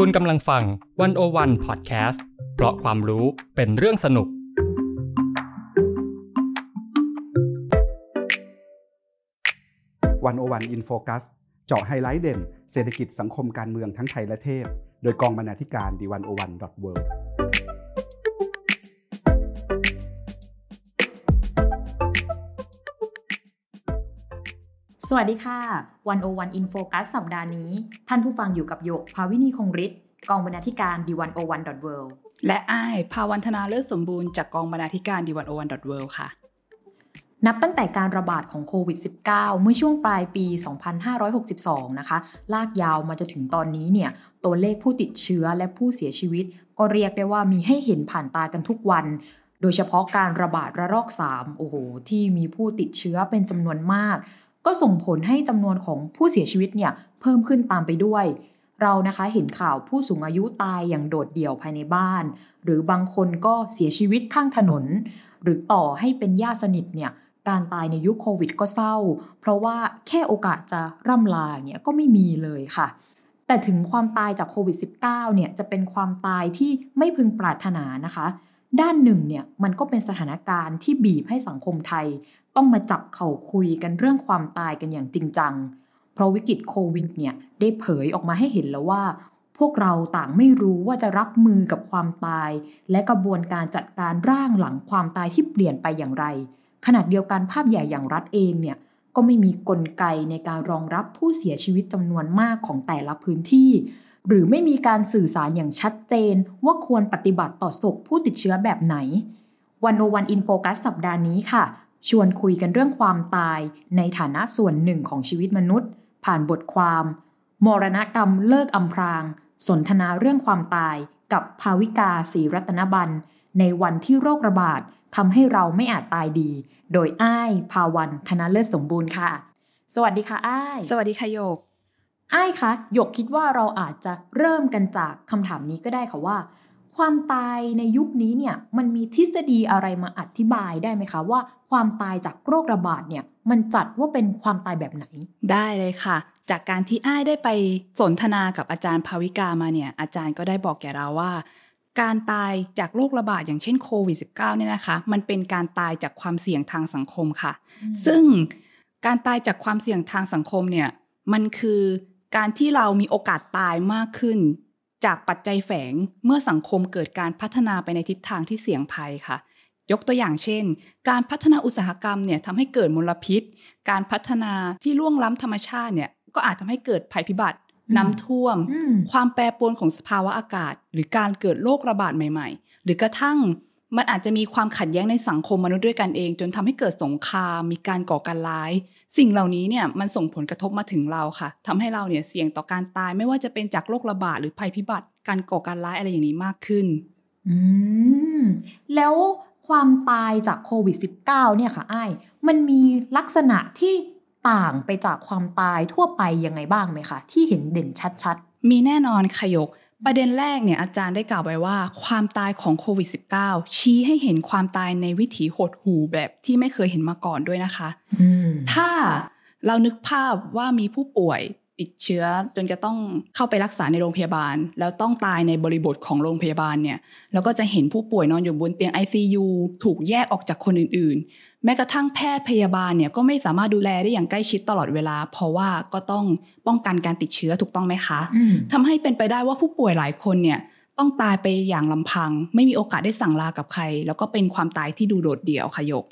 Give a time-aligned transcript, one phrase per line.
[0.00, 0.62] คุณกำลังฟัง
[1.00, 3.24] วันโอวันพอดแคสต์เพราะความรู้
[3.56, 4.28] เป็นเรื่องสนุก
[10.26, 11.22] 101 In Focus
[11.66, 12.38] เจาะไฮไลท์เด่น
[12.72, 14.66] เศรษฐกิจสังคมการเมืองทั้งไทยและเทศ
[15.02, 16.92] โดยกองบรรณาธิการ The101.world
[25.10, 25.58] สวัสดีค่ะ
[26.08, 27.70] 101 In Focus สัปดาห์นี้
[28.08, 29.98] ท่านผู้ฟังอยู่กับหยก ภาวินีคงฤทธิ์
[30.30, 31.96] กองบรรณาธิการ The101.world
[32.46, 36.28] และอ้าย ภาวันธนาเลิศสมบูรณ์จากกองบรรณาธิการ The101.world ค่ะ
[37.46, 38.98] นับตั้งแต่การระบาดของโควิด
[39.30, 40.46] -19 เมื่อช่วงปลายปี
[41.22, 42.18] 2562 นะคะ
[42.52, 44.10] ลากยาวมาจนถึงตอนนี้เนี่ย
[44.44, 46.44] ตัวเลขผู้ติดเชื้อและผู้เสียชีวิต
[46.78, 49.06] ก็เรียกได้ว่ามีให้เห็นผ่านตากันทุกวัน
[49.62, 51.74] โดยเฉพาะการระบาดระลอก 3 โอ้โห
[52.08, 54.18] ที่มีผู้ติดเชื้อเป็นจำนวนมาก
[54.66, 58.24] ก็ส่งผลให้จำนวนของผู้เสียชีวิตเนี่ยเพิ่มขึ้นตามไปด้วย
[58.82, 62.24] เรานะคะเห็นข่าวผู้สูงอายุตายอย่างโดดเดี่ยวภายในบ้าน
[62.64, 64.84] หรือบางคนก็เสียชีวิตข้างถนน
[65.42, 67.10] หรือต่อให้เป็นญาติสนิทเนี่ย
[67.48, 68.96] การตายในยุคโควิดก็เศร้า
[69.40, 69.76] เพราะว่า
[70.08, 72.86] แค่โอกาสจะร่ำลาเนี่ยก็ไม่มีเลยค่ะ
[73.46, 78.26] แต่ถึงความตายจากโควิด -19 เนี่ยจะเป็นความตายที่ไม่พึงปรารถนานะคะ
[78.80, 82.06] ด้านหนึ่งเนี่ยมันก็เป็นสถานการณ์ที่บีบให้สังคมไทย
[82.56, 85.54] ต้องมาจับเข่าคุยกันเรื่องความตายกันอย่างจริงจัง
[86.14, 89.02] เพราะวิกฤตโควิดเนี่ยได้เผยออกมาให้เห็นแล้วว่า
[89.58, 92.50] พวกเราต่างไม่รู้ว่าจะรับมือกับความตาย
[92.90, 96.26] และกระบวนการจัดการร่างหลังความตายที่เปลี่ยนไปอย่างไร
[96.86, 98.76] ขนาดเดียวกันภาพใหญ่อย่างรัฐเองเนี่ย
[99.14, 103.70] ก็ไม่มีกลไกในการรองรับผู้เสียชีวิตจำนวนมากของแต่ละพื้นที่
[104.28, 108.96] หรือไม่มีการสื่อสารอย่างชัดเจนว่าควรปฏิบัติต่อศพผู้ติดเชื้อแบบไหน
[109.84, 111.64] วันโอวันอินโฟกัสสัปดาห์นี้ค่ะ
[112.08, 113.60] ชวนคุยกันเรื่องความตาย
[113.96, 115.88] ในฐานะส่วนหนึ่งของชีวิตมนุษย์
[116.24, 117.04] ผ่านบทความ
[117.66, 119.24] มรณกรรมเลิกอำพราง
[119.68, 120.96] สนทนาเรื่องความตาย
[121.32, 123.08] กับภาวิกาศรีรัตนบัน
[123.58, 124.80] ในวันที่โรคระบาด
[125.16, 126.50] ทำให้เราไม่อาจตายดี
[126.92, 129.30] โดยอ้าย ภาวันธนาเลิศสมบูรณ์ค่ะ
[129.94, 131.58] สวัสดีค่ะอ้าย สวัสดีค่ะโยก
[132.32, 136.36] อ้ายคะหยกคิดว่าเราอาจจะเริ่มกันจากคำถามนี้ก็ได้ค่ะว่า
[136.96, 141.40] ความตายในยุคนี้เนี่ยมันมีทฤษฎีอะไรมาอธิบายได้ไหมคะว่า
[141.70, 145.06] ความตายจากโรคระบาดเนี่ยมันจัดว่าเป็นความตายแบบไหน
[145.50, 146.16] ได้เลยค่ะ
[146.50, 147.48] จากการที่อ้ายได้ไป
[148.00, 151.32] สนทนากับอาจารย์ภาวิกามาเนี่ยอาจารย์ก็ได้บอกแก่เราว่า
[152.00, 157.52] การตายจากโรคระบาดอย่างเช่นโควิด -19 เนี่ยนะคะ มันเป็นการตายจากความเสี่ยงทางสังคมค่ะ
[158.06, 158.22] ซึ่ง
[159.06, 160.88] การตายจากความเสี่ยงทางสังคมเนี่ย
[161.32, 161.80] มันคือ
[162.36, 164.38] การที่เรามีโอกาสตายมากขึ้น
[165.04, 165.92] จากปัจจัยแฝง
[166.24, 169.36] เมื่อสังคมเกิดการพัฒนาไปในทิศทางที่เสี่ยงภัยค่ะ
[169.92, 170.64] ยกตัวอย่างเช่น
[171.08, 173.42] การพัฒนาอุตสาหกรรมเนี่ยทำให้เกิดมลพิษ
[173.90, 174.52] การพัฒนา
[174.84, 177.58] ที่ล่วงล้ำธรรมชาติเนี่ยก็อาจทำให้เกิดภัยพิบัติ
[177.96, 178.56] น้ำท่วม
[179.10, 183.38] ความแปรปรวนของสภาวะอากาศ หรือการเกิดโรคระบาดใหม่ ๆ หรือกระทั่ง
[183.96, 188.72] มันอาจจะมีความขัดแย้งในสังคมมนุษย์ด้วยกันเอง จนทำให้เกิดสงครามมีการก่อการร้าย
[189.18, 196.86] สิ่งเหล่านี้เนี่ยมันส่งผลกระทบมาถึงเราค่ะทำให้เราเนี่ยเสี่ยงต่อการตายไม่ว่าจะเป็นจากโรคระบาดหรือภัยพิบัติ การก่อการร้ายอะไรอย่างนี้มากขึ้น
[197.48, 197.56] อื
[198.40, 198.42] ม
[198.94, 199.14] แล้ว
[199.68, 202.04] ความตายจากโควิด -19 เนี่ยค่ะไอ้
[202.46, 202.80] มันมี
[203.16, 203.94] ลักษณะที่
[204.50, 207.88] ต่างไปจากความตายทั่วไปยังไงบ้างไหมคะที่เห็นเด่น
[208.22, 209.68] ชัดๆ มีแน่นอนขยก
[210.04, 213.08] ประเด็นแรกเนี่ยอาจารย์ได้กล่าวไว้ว่า ความตายของโควิด
[213.42, 217.88] -19 ชี้ให้เห็นความตายในวิถีหดหูแบบที่ไม่เคยเห็นมาก่อนด้วยนะคะ
[218.72, 218.90] ถ้า
[219.66, 221.40] เรานึกภาพว่ามีผู้ป่วย
[221.80, 222.24] ติดเชื้อ
[222.56, 222.96] จนจะต้อง
[223.34, 226.98] เข้าไปรักษาในโรงพยาบาล แล้วต้องตายในบริบทของโรงพยาบาลเนี่ย
[227.32, 229.44] เราก็จะเห็นผู้ป่วยนอนอยู่บนเตียง ICU
[229.84, 236.24] ถูกแยกออกจากคนอื่น ๆ แม้กระทั่งแพทย์พยาบาลเนี่ยก็ไม่สามารถดูแลได้อย่างใกล้ชิดตลอดเวลา เพราะว่าก็ต้อง
[236.66, 238.20] ป้องกันการติดเชื้อถูกต้องไหมคะ
[238.72, 240.60] ทำให้เป็นไปได้ว่าผู้ป่วยหลายคนเนี่ย
[240.98, 246.04] ต้องตายไปอย่างลำพัง ไม่มีโอกาสได้สั่งลากับใคร แล้วก็เป็นความตายที่ดูโดดเดี่ยวขยก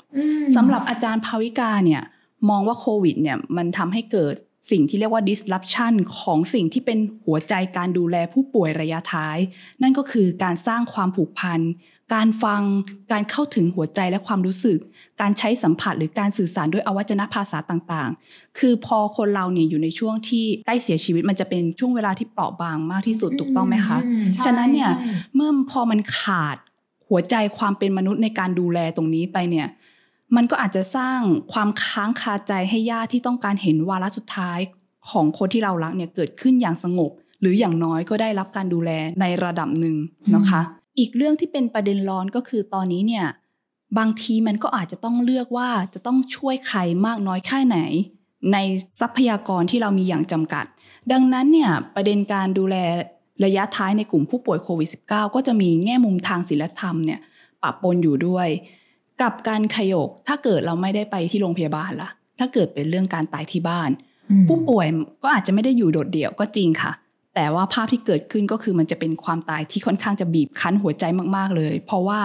[0.55, 2.01] สำหรับอาจารย์ภาวิกาเนี่ย
[2.49, 4.35] มองว่าโควิดเนี่ยมันทำให้เกิด
[4.71, 9.37] สิ่งที่เรียกว่า disruption ของสิ่งที่เป็นหัวใจการดูแลผู้ป่วยระยะท้าย
[9.81, 11.61] นั่นก็คือการสร้างความผูกพัน
[12.13, 12.61] การฟัง
[13.11, 14.79] การเข้าถึงหัวใจและความรู้สึก
[15.21, 23.97] การใช้สัมผัสหรือการสื่อสารด้วยอวัจนภาษาต่างๆ คือพอคนเราเนี่ยอยู่ในช่วงที่ใกล้เสียชีวิตมันจะเป็นช่วงเวลาที่เปราะบางมากที่สุดถูกต้องไหมคะ
[24.45, 24.91] ฉะนั้นเนี่ย
[25.35, 26.57] เมื่อพอมันขาด
[27.09, 29.67] หัวใจความเป็นมนุษย์ในการดูแลตรงนี้ไปเนี่ย
[30.35, 31.19] มันก็อาจจะสร้าง
[31.53, 34.59] ความค้างคาใจให้ญาติที่ต้องการเห็นวาระสุดท้าย
[35.09, 38.91] ของคนที่เรารักเนี่ยเกิดขึ้นอย่างสงบ หรืออย่างน้อยก็ได้รับการดูแล
[39.21, 39.95] ในระดับหนึ่ง
[40.35, 40.61] นะคะ
[40.99, 43.25] อีกเรื่องที่เป็นประเด็นร้อนก็คือตอนนี้เนี่ย
[43.97, 47.77] บางทีมันก็อาจจะต้องเลือกว่าจะต้องช่วยใครมากน้อยแค่ไหน
[48.53, 48.57] ใน
[49.01, 50.65] ทรัพยากรที่เรามีอย่างจำกัด
[51.11, 52.75] ดังนั้นเนี่ยประเด็นการดูแล
[53.45, 57.19] ระยะท้ายในกลุ่มผู้ป่วยโควิด -19 ก็จะมีแง่มุมทางศีลธรรมเนี่ย
[57.61, 58.47] ปะปนอยู่ด้วย
[59.21, 63.89] กับการขยกถ้าเกิดเราไม่ได้ไปที่โรงพยาบาลล่ะ ถ้าเกิดเป็นเรื่องการตายที่บ้าน
[64.47, 64.87] ผู้ป่วย
[65.23, 66.91] ก็อาจจะไม่ได้อยู่โดดเดี่ยวก็จริงค่ะ
[67.35, 71.03] แต่ว่าภาพที่เกิดขึ้นก็คือมันจะเป็นความตายที่ค่อนข้างจะบีบคั้นหัวใจ
[71.35, 72.19] มาก ๆเลย เพราะว่า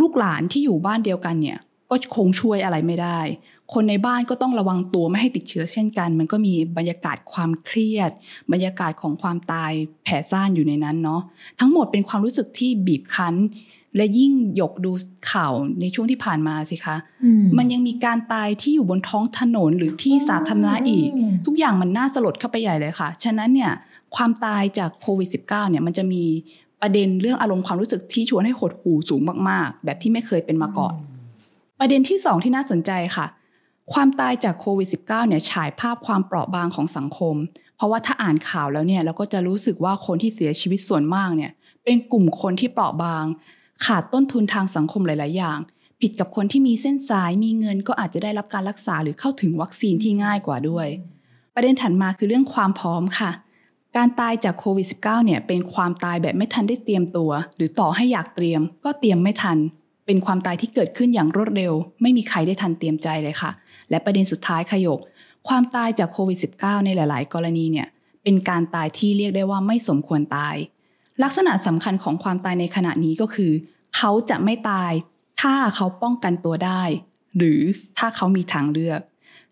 [0.00, 1.58] ลูกหลานที่อยู่บ้านเดียวกันเนี่ย
[1.90, 3.20] ก็คงช่วยอะไรไม่ได้
[3.72, 8.10] คนในบ้านก็ต้องระวังตัวไม่ให้ติดเชื้อเช่นกัน มันก็มีบรรยากาศความเครียด
[8.52, 9.72] บรรยากาศของความตาย
[10.04, 11.22] แผ่ซ่านอยู่ในนั้นเนาะ
[11.60, 13.34] ทั้งหมดเป็นความรู้สึกที่บีบคั้น
[13.96, 14.92] และยิ่งหยกดู
[15.30, 16.96] ข่าวในช่วงที่ผ่านมาสิคะ
[17.58, 21.08] มันยังมีการตายที่อยู่บนท้องถนนหรือที่สาธารณะอีก
[21.46, 23.72] ทุกอย่างมันน่าสลดเข้าไปใหญ่เลยค่ะ ฉะนั้นเนี่ย
[24.16, 26.22] ความตายจากโควิด -19 เนี่ยมันจะมี
[26.80, 30.94] ประเด็นเรื่องอารมณ์ความรู้สึกที่ชวนให้หดหู่สูงมากๆ แบบที่ไม่เคยเป็นมาก่อน
[31.78, 33.26] ประเด็นที่สองที่น่าสนใจค่ะ
[33.92, 37.36] ความตายจากโควิด -19 เนี่ยฉายภาพความเปราะบางของสังคม
[37.76, 41.50] เพราะว่าถ้าอ่านข่าวแล้วเนี่ยเราก็จะรู้สึกว่าคนที่เสียชีวิตส่วนมากเนี่ย
[41.84, 43.24] เป็นกลุ่มคนที่เปราะบาง
[43.84, 45.58] ขาดต้นทุนทางสังคมหลาย ๆ อย่าง
[46.00, 50.86] ผิดกับคนที่มีเส้นสายมีเงินก็อาจจะได้รับการรักษาหรือเข้าถึงวัคซีนที่ง่ายกว่าด้วย
[51.54, 53.30] ประเด็นถัดมาคือเรื่องความพร้อมค่ะ
[53.96, 59.58] การตายจากโควิด -19 เนี่ยเป็นความตายแบบไม่ทันได้เตรียมตัว หรือต่อให้อยากเตรียม ก็เตรียมไม่ทัน
[60.06, 61.72] เป็นความตายที่เกิดขึ้นอย่างรวดเร็ว
[62.02, 63.50] ไม่มีใครได้ทันเตรียมใจเลยค่ะ
[63.90, 65.00] และประเด็นสุดท้ายขยก
[65.48, 67.88] ความตายจากโควิด -19 ในหลาย ๆ กรณีเนี่ย
[68.22, 70.56] เป็นการตายที่เรียกได้ว่าไม่สมควรตาย
[71.22, 73.52] ลักษณะสำคัญของความตายในขณะนี้ก็คือ
[73.96, 74.92] เขาจะไม่ตาย
[75.40, 76.82] ถ้าเขาป้องกันตัวได้
[77.36, 77.60] หรือ
[77.98, 79.00] ถ้าเขามีทางเลือก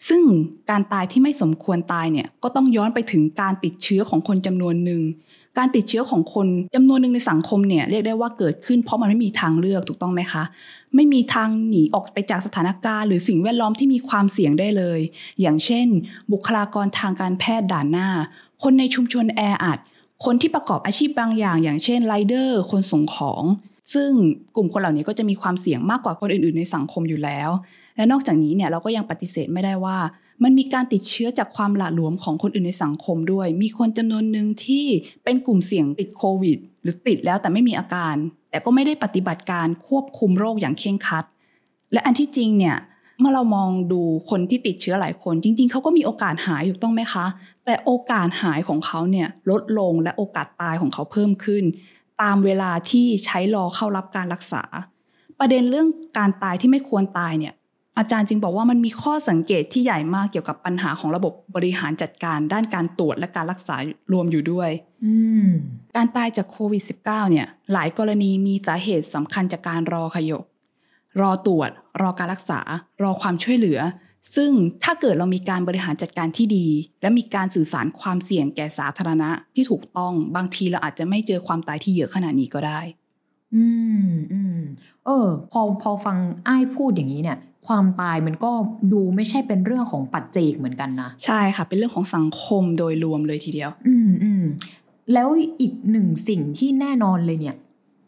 [0.09, 0.23] ซึ่ง
[0.71, 5.03] การตายที่ไม่สมควรตายเนี่ยก็ต้องย้อนไปถึงการติดเชื้อของคนจำนวนหนึ่ง
[5.59, 10.43] การติดเชื้อของคนจำนวนหนึ่งในสังคมเนี่ยเรียกได้ว่าเกิดขึ้นเพราะมันไม่มีทางเลือกถูกต้องไหมคะ
[10.95, 15.00] ไม่มีทางหนีออกไปจากสถานการณ์ หรือสิ่งแวดล้อมที่มีความเสี่ยงได้เลย
[15.41, 15.87] อย่างเช่น
[16.33, 18.09] บุคลากรทางการแพทย์ด่านหน้า
[18.62, 19.79] คนในชุมชนแออัด
[20.25, 23.43] คนที่ประกอบอาชีพบางอย่าง อย่างเช่นไรเดอร์ คนส่งของ
[23.95, 24.11] ซึ่ง
[24.56, 27.50] กลุ่มคนเหล่านี้ก็จะมีความเสี่ยงมากกว่าคนอื่น ๆ ในสังคมอยู่แล้ว
[27.99, 29.99] และนอกจากนี้เนี่ยเราก็ยังปฏิเสธไม่ได้ว่า
[30.43, 34.87] มันมีการติดเชื้อจากความหละหลวมของคนอื่นในสังคมด้วย มีคนจำนวนหนึ่งที่
[35.25, 38.15] เป็นกลุ่มเสี่ยงติดโควิด หรือติดแล้วแต่ไม่มีอาการ
[38.50, 41.25] แต่ก็ไม่ได้ปฏิบัติการควบคุมโรคอย่างเคร่งครัด
[41.93, 42.77] และอันที่จริงเนี่ย
[43.21, 47.27] เมื่อเรามองดูคนที่ติดเชื้อหลายคน จริง ๆเขาก็มีโอกาสหายอยู่ต้องไหมคะ
[47.65, 51.65] แต่โอกาสหายของเขาเนี่ยลดลงและโอกาสตายของเขาเพิ่มขึ้น
[52.23, 54.62] ตามเวลาที่ใช้รอเข้ารับการรักษา
[55.39, 57.55] ประเด็นเรื่องการตายที่ไม่ควรตายเนี่ย
[57.99, 63.77] อาจารย์จึงบอกว่ามันมีข้อสังเกตที่ใหญ่มากเกี่ยวกับปัญหาของระบบบริหารจัดการ ด้านการตรวจและการรักษา
[64.12, 64.71] รวมอยู่ด้วย
[65.97, 70.45] การตายจากโควิด -19 เนี่ย หลายกรณีมีสาเหตุสำคัญจากการรอขยก
[71.21, 71.71] รอตรวจ
[72.03, 72.61] รอการรักษา
[73.03, 73.79] รอความช่วยเหลือ
[74.37, 74.50] ซึ่ง
[74.85, 76.67] ถ้าเกิดเรามีการบริหารจัดการที่ดี
[77.03, 82.81] และมีการสื่อสารความเสี่ยงแก่สาธารณะที่ถูกต้องบางทีเราอาจจะไม่เจอความตายที่เยอะขนาดนี้ก็ได้
[83.55, 83.65] อื
[84.09, 84.59] มอืม
[85.06, 88.50] เออ พอพอฟังไอ้พูดอย่างนี้เนี่ย ความตายมันก็
[88.93, 94.44] ดูไม่ใช่เป็นเรื่องของปัจเจกเหมือนกันนะใช่ค่ะ เป็นเรื่องของสังคมโดยรวมเลยทีเดียว อืมอืม
[95.12, 95.29] แล้ว
[95.61, 97.56] อีกหนึ่งสิ่งที่แน่นอนเลยเนี่ย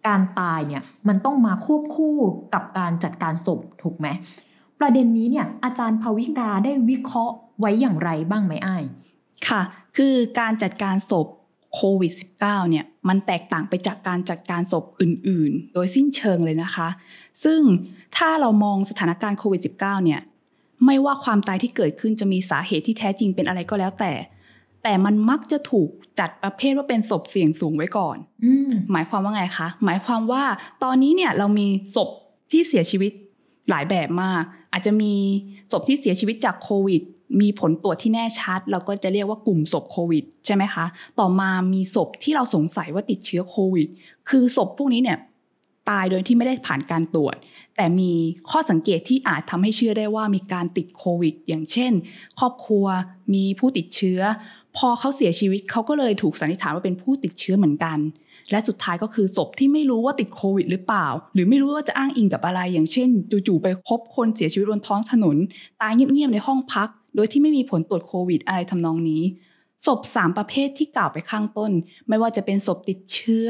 [0.07, 2.17] การตายเนี่ยมันต้องมาควบคู่
[2.55, 4.07] กับการจัดการศพถูกไหม
[4.81, 8.85] ประเด็นนี้เนี่ยอาจารย์ภวิกาได้วิเคราะห์ไว้อย่างไรบ้างไหมอ้าย
[9.49, 9.63] ค่ะ
[9.97, 11.27] คือการจัดการศพ
[11.75, 12.12] โควิด
[12.43, 16.89] -19 เนี่ยมันแตกต่างไปจากการจัดการศพอื่นๆ โดยสิ้นเชิงเลยนะคะ
[17.44, 17.60] ซึ่ง
[18.17, 20.20] ถ้าเรามองสถานการณ์โควิด -19 เนี่ย
[20.86, 24.12] ไม่ว่าความตายที่เกิดขึ้นจะมีสาเหตุที่แท้จริงเป็นอะไรก็แล้วแต่
[24.82, 28.17] แต่มันมักจะถูกจัดประเภทว่าเป็นศพเสี่ยงสูงไว้ก่อน
[28.93, 30.44] หมายความว่าไงคะ หมายความว่า
[30.82, 32.08] ตอนนี้เนี่ยเรามีศพ
[32.50, 33.12] ที่เสียชีวิต
[33.70, 35.15] หลายแบบมาก อาจจะมี
[35.72, 37.03] ศพที่เสียชีวิตจากโควิด
[37.41, 40.84] มีผลตรวจที่แน่ชัด เราก็จะเรียกว่ากลุ่มศพโควิดใช่ไหมคะ
[41.19, 43.89] ต่อมามีศพที่เราสงสัยว่าติดเชื้อโควิด
[44.29, 45.19] คือศพพวกนี้เนี่ย
[45.91, 47.37] ตายโดยที่ไม่ได้ผ่านการตรวจ
[47.77, 48.13] แต่มี
[48.51, 51.93] ข้อสังเกตที่อาจทำให้เชื่อได้ว่ามีการติดโควิด อย่างเช่น
[52.39, 52.87] ครอบครัว
[53.34, 54.20] มีผู้ติดเชื้อ
[54.77, 57.99] พอเขาเสียชีวิตเขาก็เลยถูกสันนิษฐานว่าเป็นผู้ติดเชื้อเหมือนกัน
[58.51, 63.08] และสุดท้ายก็คือศพที่ไม่รู้ว่าติดโควิดหรือเปล่า หรือไม่รู้ว่าจะอ้างอิงกับอะไร อย่างเช่น
[63.46, 65.37] จู่ๆไปพบคนเสียชีวิตบนท้องถนน
[65.81, 69.22] ตายเงียบๆในห้องพัก โดยที่ไม่มีผลตรวจโควิดอะไรทำนองนี้
[69.86, 71.72] ศพสามประเภทที่กล่าวไปข้างต้น
[72.08, 73.48] ไม่ว่าจะเป็นศพติดเชื้อ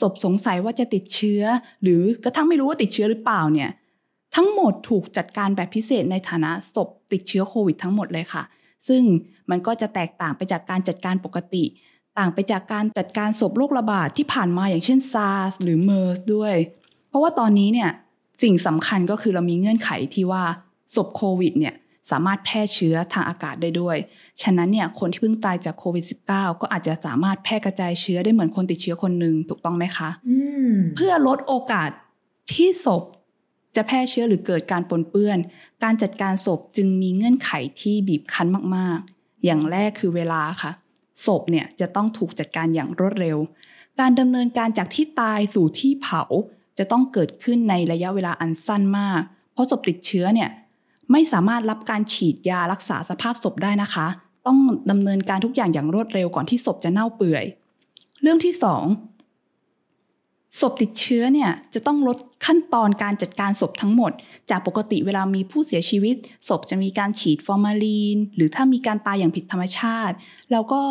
[0.00, 1.42] ศพสงสัยว่าจะติดเชื้อ
[1.82, 3.70] หรือกระทั่งไม่รู้ว่าติดเชื้อหรือเปล่าเนี่ย
[4.34, 8.42] ทั้งหมดถูกจัดการแบบพิเศษในฐานะศพติดเชื้อโควิดทั้งหมดเลยค่ะ
[8.88, 9.02] ซึ่ง
[9.50, 11.64] มันก็จะแตกต่างไปจากการจัดการปกติ
[12.18, 16.54] ต่างไปจากการจัดการศพโรคระบาดที่ผ่านมาอย่างเช่นซาร์สหรือเมอร์สด้วย
[17.08, 17.90] เพราะว่าตอนนี้เนี่ย
[18.42, 20.42] สิ่งสำคัญก็คือเรามีเงื่อนไขที่ว่า
[20.94, 21.74] ศพโควิดเนี่ย
[22.10, 23.96] สามารถแพร่เชื้อทางอากาศได้ด้วย
[24.42, 30.10] ฉะนั้นเนี่ยคนที่เพิ่งตายจากโควิด -19 ก็อาจจะสามารถแพร่กระจายเชื้อได้เหมือนคนติดเชื้อคนหนึ่งถูกต้องไหมคะ
[30.96, 31.90] เพื่อลดโอกาส
[32.52, 33.02] ที่ศพ
[33.76, 35.38] จะแพร่เชื้อหรือเกิดการปนเปื้อน
[35.84, 37.50] การจัดการศพจึงมีเงื่อนไข
[37.80, 40.72] ที่บีบคั้นมาก ๆ อย่างแรกคือเวลาค่ะ
[41.26, 43.38] ศพเนี่ยจะต้องถูกจัดการอย่างรวดเร็ว
[44.00, 46.22] การดำเนินการจากที่ตายสู่ที่เผา
[46.78, 49.20] จะต้องเกิดขึ้นในระยะเวลาอันสั้นมาก
[49.52, 50.50] เพราะศพติดเชื้อเนี่ย
[51.12, 54.06] ไม่สามารถรับการฉีดยารักษาสภาพศพได้นะคะ
[54.46, 54.58] ต้อง
[54.90, 57.44] ดำเนินการทุกอย่างอย่างรวดเร็วก่อนที่ศพจะเน่าเปื่อย
[58.22, 58.84] เรื่องที่สอง
[60.60, 64.12] ศพติดเชื้อเนี่ยจะต้องลดขั้นตอนการจัดการศพทั้งหมด
[64.50, 66.16] จากปกติเวลามีผู้เสียชีวิต
[66.48, 70.14] ศพจะมีการฉีดฟอร์มาลีน หรือถ้ามีการตายอย่างผิดธรรมชาติ
[70.52, 70.82] แล้วก็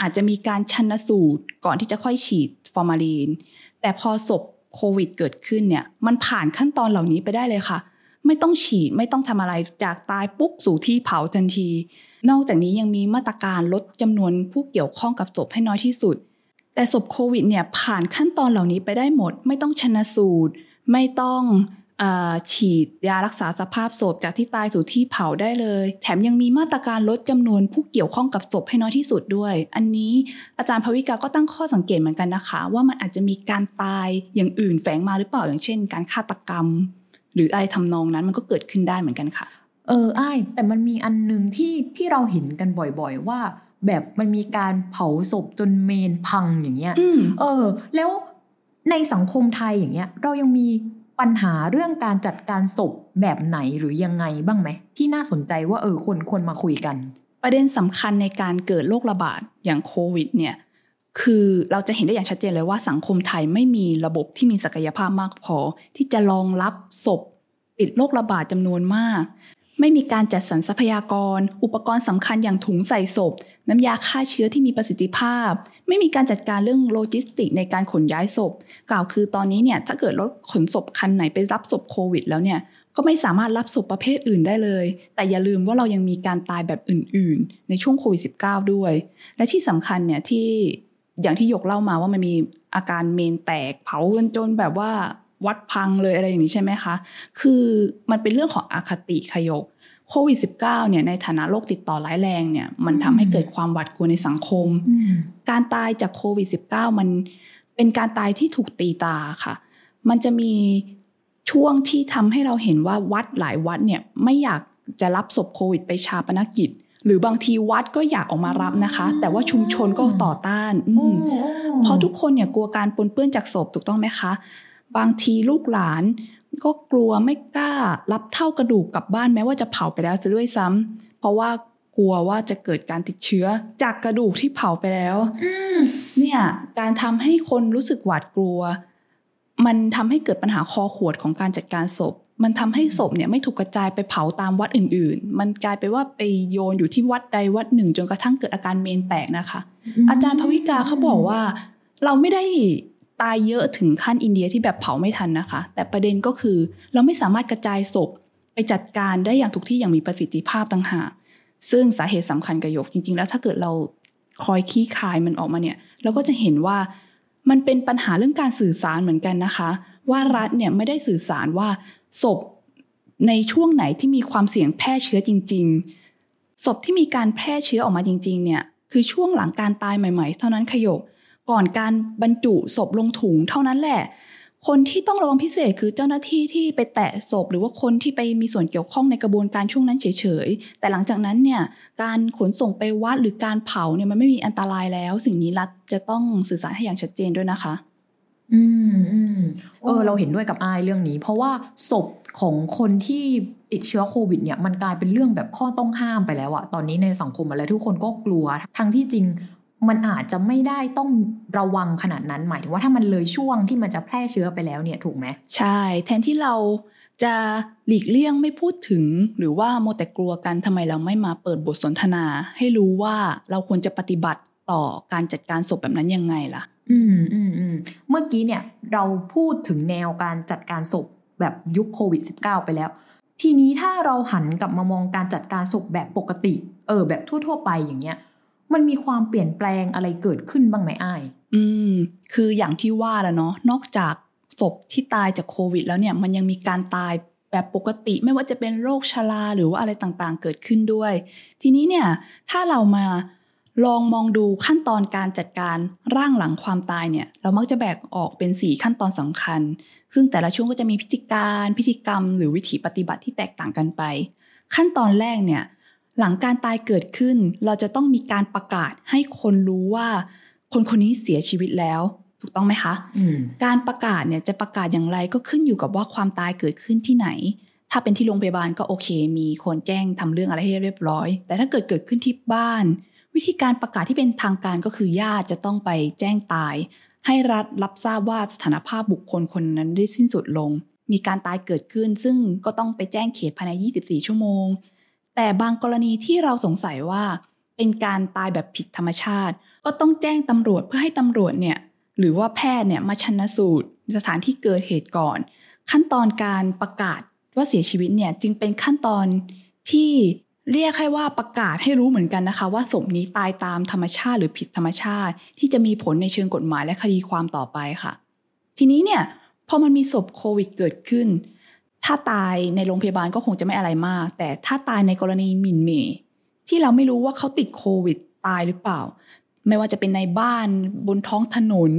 [0.00, 3.28] อาจจะมีการชันสูตรก่อนที่จะค่อยฉีดฟอร์มาลีน
[3.80, 4.42] แต่พอศพ
[4.74, 7.78] โควิดเกิดขึ้นเนี่ยมันผ่านขั้นตอนเหล่านี้ไปได้เลยค่ะ
[8.26, 11.68] ไม่ต้องฉีดไม่ต้องทำอะไรจากตายปุ๊บสู่ที่เผาทันที
[12.30, 16.16] นอกจากนี้ยังมีมาตรการลดจำนวนผู้เกี่ยวข้องกับศพให้น้อยที่สุด
[16.74, 20.52] แต่ศพโควิดเนี่ยผ่านขั้นตอนเหล่านี้ไปได้หมด ไม่ต้องชนะสูตร
[20.92, 21.42] ไม่ต้อง
[22.02, 22.04] อ
[22.52, 30.12] ฉีดยารักษาสภาพศพจากที่ตายสู่ที่เผาได้เลย แถมยังมีมาตรการลดจำนวนผู้เกี่ยวข้องกับศพให้น้อยที่สุดด้วย อันนี้
[30.58, 36.66] อาจารย์ภวิกาก็ตั้งข้อสังเกตเหมือนกันนะคะ ว่ามันอาจจะมีการตายอย่างอื่นแฝงมาหรือเปล่าอย่างเช่น การฆาตกรรม
[37.34, 39.46] หรืออะไรทำนองนั้นมันก็เกิดขึ้นได้เหมือนกันค่ะ
[39.88, 43.40] เออไอ้แต่มันมีอันหนึ่งที่ที่เราเห็นกันบ่อยๆ ว่า
[43.86, 46.94] แบบมันมีการเผาศพจนเมนพังอย่างเงี้ย
[47.40, 47.64] เออ
[47.96, 48.10] แล้ว
[48.90, 50.68] ในสังคมไทยอย่างเงี้ย เรายังมี
[51.20, 56.96] ปัญหาเรื่องการจัดการศพแบบไหนหรือยังไงบ้างไหม ที่น่าสนใจว่าเออคนคนมาคุยกัน
[57.42, 60.54] ประเด็นสำคัญในการเกิดโรคระบาดอย่างโควิดเนี่ย
[61.20, 65.56] คือเราจะเห็นได้อย่างชัดเจนเลยว่าสังคมไทยไม่มีระบบที่มีศักยภาพมากพอ
[65.96, 66.74] ที่จะรองรับ
[67.04, 67.20] ศพ
[67.78, 69.22] ติดโรคระบาดจำนวนมาก
[69.80, 73.32] ไม่มีการจัดสรรทรัพยากร อุปกรณ์สำคัญอย่างถุงใส่ศพ
[73.68, 75.52] น้ำยาฆ่าเชื้อที่มีประสิทธิภาพ
[75.88, 78.52] ไม่มีการจัดการเรื่องโลจิสติกในการขนย้ายศพ
[78.90, 82.58] กล่าวคือตอนนี้เนี่ยถ้าเกิดรถขนศพคันไหนไปรับศพโควิด แล้วเนี่ย
[82.96, 88.92] ก็ไม่สามารถรับศพประเภทอื่นได้เลย แต่อย่าลืมว่าเรายังมีการตายแบบอื่น ๆ ในช่วงโควิด -19 ด้วย
[89.36, 90.48] และที่สำคัญเนี่ยที่
[91.22, 92.34] อย่างที่ยกเล่ามาว่ามันมี
[92.74, 94.90] อาการเมนแตกเผากันจนแบบว่า
[95.46, 96.94] วัดพังเลยอะไรอย่างนี้ใช่ไหมคะ
[97.40, 97.62] คือ
[98.10, 99.64] มันเป็นเรื่องของอคติขยก
[100.08, 104.68] โควิด -19 เนี่ยในฐานะโรคติดต่อร้ายแรงเนี่ยมันทำให้เกิดความหวาดกลัวในสังคม
[105.50, 107.08] การตายจากโควิด -19 มัน
[107.76, 109.54] เป็นการตายที่ถูกตีตาค่ะ
[110.08, 110.52] มันจะมี
[111.50, 114.60] ช่วงที่ทำให้เราเห็นว่าวัดหลายวัดเนี่ยไม่อยาก
[115.00, 116.70] จะรับศพโควิดไปชาปนกิจ
[117.04, 121.00] หรือบางทีวัดก็อยากออกมารับนะคะ แต่ว่าชุมชนก็ต่อต้านอ
[121.82, 124.32] เพราะทุกคนเนี่ยกลัวการปนเปื้อนจากศพถูกต้องไหมคะ
[124.96, 126.02] บางทีลูกหลาน
[126.64, 127.72] ก็กลัวไม่กล้า
[128.12, 131.50] รับเท่ากระดูกกลับบ้านแม้ว่าจะเผาไปแล้วจะด้วยซ้ำเพราะว่า
[131.96, 133.46] กลัวว่าจะเกิดการติดเชื้อ
[133.82, 135.16] จากกระดูกที่เผาไปแล้ว
[136.18, 136.40] เนี่ย
[136.78, 138.60] การทำให้คนรู้สึกหวาดกลัว
[139.66, 146.20] มันทำให้เกิดปัญหาคอขวดของการจัดการศพ มันทำให้ศพเนี่ยไม่ถูกกระจายไปเผาตามวัดอื่นๆ มันกลายไปว่าไป
[146.50, 149.60] โยนอยู่ที่วัดใดวัดหนึ่ง จนกระทั่งเกิดอาการเมนแตกนะคะ
[150.10, 151.40] อาจารย์พวิกาเขาบอกว่า
[152.04, 152.44] เราไม่ได้
[153.22, 156.58] ตายเยอะถึงขั้นอินเดียที่แบบเผาไม่ทันนะคะ แต่ประเด็นก็คือ
[156.92, 158.10] เราไม่สามารถกระจายศพ
[158.54, 161.10] ไปจัดการได้อย่างถูกที่อย่างมีประสิทธิภาพต่างหาก
[161.70, 163.72] ซึ่งสาเหตุสำคัญกับยกจริง ๆ แล้วถ้าเกิดเรา
[164.44, 166.78] คอยขี้คายมันออกมาเนี่ย เราก็จะเห็นว่า
[167.50, 169.70] มันเป็นปัญหาเรื่องการสื่อสารเหมือนกันนะคะ
[170.10, 171.68] ว่ารัฐเนี่ยไม่ได้สื่อสารว่า
[172.22, 172.38] ศพ
[173.28, 175.66] ในช่วงไหนที่มีความเสี่ยงแพร่เชื้อจริง
[176.16, 178.62] ๆ ศพที่มีการแพร่เชื้อออกมาจริง ๆ เนี่ย
[178.92, 181.00] คือช่วงหลังการตายใหม่ ๆ เท่านั้นขยก
[181.50, 184.02] ก่อนการบรรจุศพลงถุงเท่านั้นแหละ
[184.66, 190.06] คนที่ต้องระวังพิเศษคือเจ้าหน้าที่ที่ไปแตะศพ หรือว่าคนที่ไปมีส่วนเกี่ยวข้องในกระบวนการช่วงนั้นเฉ
[190.46, 191.62] ย ๆ แต่หลังจากนั้นเนี่ย
[192.02, 197.74] การขนส่งไปวัดหรือการเผาเนี่ยมันไม่มีอันตรายแล้ว สิ่งนี้รัฐจะต้องสื่อสารให้อย่างชัดเจนด้วยนะคะ
[198.52, 199.40] อืมอืม
[199.84, 201.50] เออเราเห็นด้วยกับอายเรื่องนี้ เพราะว่า
[201.90, 202.06] ศพ
[202.40, 203.24] ของคนที่
[203.72, 208.46] ติดเชื้อโควิดเนี่ยมันกลายเป็นเรื่องแบบข้อต้องห้ามไปแล้วอะตอนนี้ในสังคมอะไรทุกคนก็กลัว
[208.78, 209.24] ทั้งที่จริง
[209.88, 211.10] มันอาจจะไม่ได้ต้อง
[211.58, 215.26] ระวังขนาดนั้นหมายถึงว่าถ้ามันเลยช่วงที่มันจะแพร่เชื้อไปแล้วเนี่ยถูกไหม
[215.56, 216.54] ใช่ แทนที่เรา
[217.22, 217.34] จะ
[217.86, 219.04] หลีกเลี่ยงไม่พูดถึง
[219.38, 222.24] หรือว่าโมแต่กลัวกันทำไมเราไม่มาเปิดบทสนทนา
[222.58, 223.16] ให้รู้ว่า
[223.50, 227.74] เราควรจะปฏิบัติต่อการจัดการศพแบบนั้นยังไงล่ะ อืมอืมอืม
[228.10, 229.04] เมื่อกี้เนี่ยเรา
[229.34, 231.06] พูดถึงแนวการจัดการศพ
[231.40, 232.90] แบบยุคโควิด -19 ไปแล้ว
[233.40, 236.54] ทีนี้ถ้าเราหันกลับมามองการจัดการศพแบบปกติ
[236.88, 238.16] เออ แบบทั่วๆไปอย่างเงี้ย
[238.72, 241.22] มันมีความเปลี่ยนแปลงอะไรเกิดขึ้นบ้างไหมอ้าย
[241.54, 241.92] อืม
[242.34, 244.14] คืออย่างที่ว่าแล้วเนาะนอกจาก
[244.60, 247.12] ศพที่ตายจากโควิด แล้วเนี่ยมันยังมีการตาย
[247.52, 251.12] แบบปกติไม่ว่าจะเป็นโรคชราหรือว่าอะไรต่างๆ เกิดขึ้นด้วย
[251.62, 252.06] ทีนี้เนี่ย
[252.50, 253.04] ถ้าเรามา
[253.84, 255.78] ลองมองดูขั้นตอนการจัดการ
[256.16, 259.60] ร่างหลังความตายเนี่ย เรามักจะแบ่งออกเป็น 4 ขั้นตอนสำคัญ
[260.14, 264.02] ซึ่งแต่ละช่วงก็จะมีพิธีการพิธีกรรม หรือวิถีปฏิบัติที่แตกต่างกันไป
[264.74, 265.62] ขั้นตอนแรกเนี่ย
[266.18, 270.08] หลังการตายเกิดขึ้น เราจะต้องมีการประกาศให้คนรู้ว่า
[270.72, 272.00] คนคนนี้เสียชีวิตแล้ว
[272.40, 272.94] ถูกต้องไหมคะ
[273.64, 277.28] การประกาศเนี่ยจะประกาศอย่างไรก็ขึ้นอยู่กับว่าความตายเกิดขึ้นที่ไหน
[277.90, 279.08] ถ้าเป็นที่โรงพยาบาลก็โอเค
[279.38, 282.84] มีคนแจ้งทำเรื่องอะไรให้เรียบร้อย แต่ถ้าเกิดเกิดขึ้นที่บ้าน
[283.34, 286.74] วิธีการประกาศที่เป็นทางการก็คือญาติจะต้องไปแจ้งตาย
[287.26, 290.70] ให้รัฐรับทราบว่าสถานภาพบุคคลคนนั้นได้สิ้นสุดลง
[291.12, 294.66] มีการตายเกิดขึ้น ซึ่งก็ต้องไปแจ้งเขตภายใน 24 ชั่วโมง
[295.36, 297.24] แต่บางกรณีที่เราสงสัยว่า
[297.76, 301.78] เป็นการตายแบบผิดธรรมชาติ ก็ต้องแจ้งตำรวจเพื่อให้ตำรวจเนี่ย
[302.18, 305.38] หรือว่าแพทย์เนี่ยมาชันสูตรสถานที่เกิดเหตุก่อน
[305.90, 307.20] ขั้นตอนการประกาศ
[307.56, 309.26] ว่าเสียชีวิตเนี่ยจึงเป็นขั้นตอน
[309.90, 310.10] ที่
[310.72, 318.12] เรียกให้ว่าประกาศให้รู้เหมือนกันนะคะ ว่าศพนี้ตายตามธรรมชาติหรือผิดธรรมชาติ ที่จะมีผลในเชิงกฎหมายและคดีความต่อไปค่ะ
[318.78, 319.22] ทีนี้เนี่ย
[319.68, 321.28] พอมันมีศพโควิดเกิดขึ้น
[322.04, 326.16] ถ้าตายในโรงพยาบาลก็คงจะไม่อะไรมาก แต่ถ้าตายในกรณีหมิ่นเมย์
[326.68, 329.00] ที่เราไม่รู้ว่าเขาติดโควิดตายหรือเปล่า
[329.68, 330.68] ไม่ว่าจะเป็นในบ้าน
[331.08, 331.92] บนท้องถนน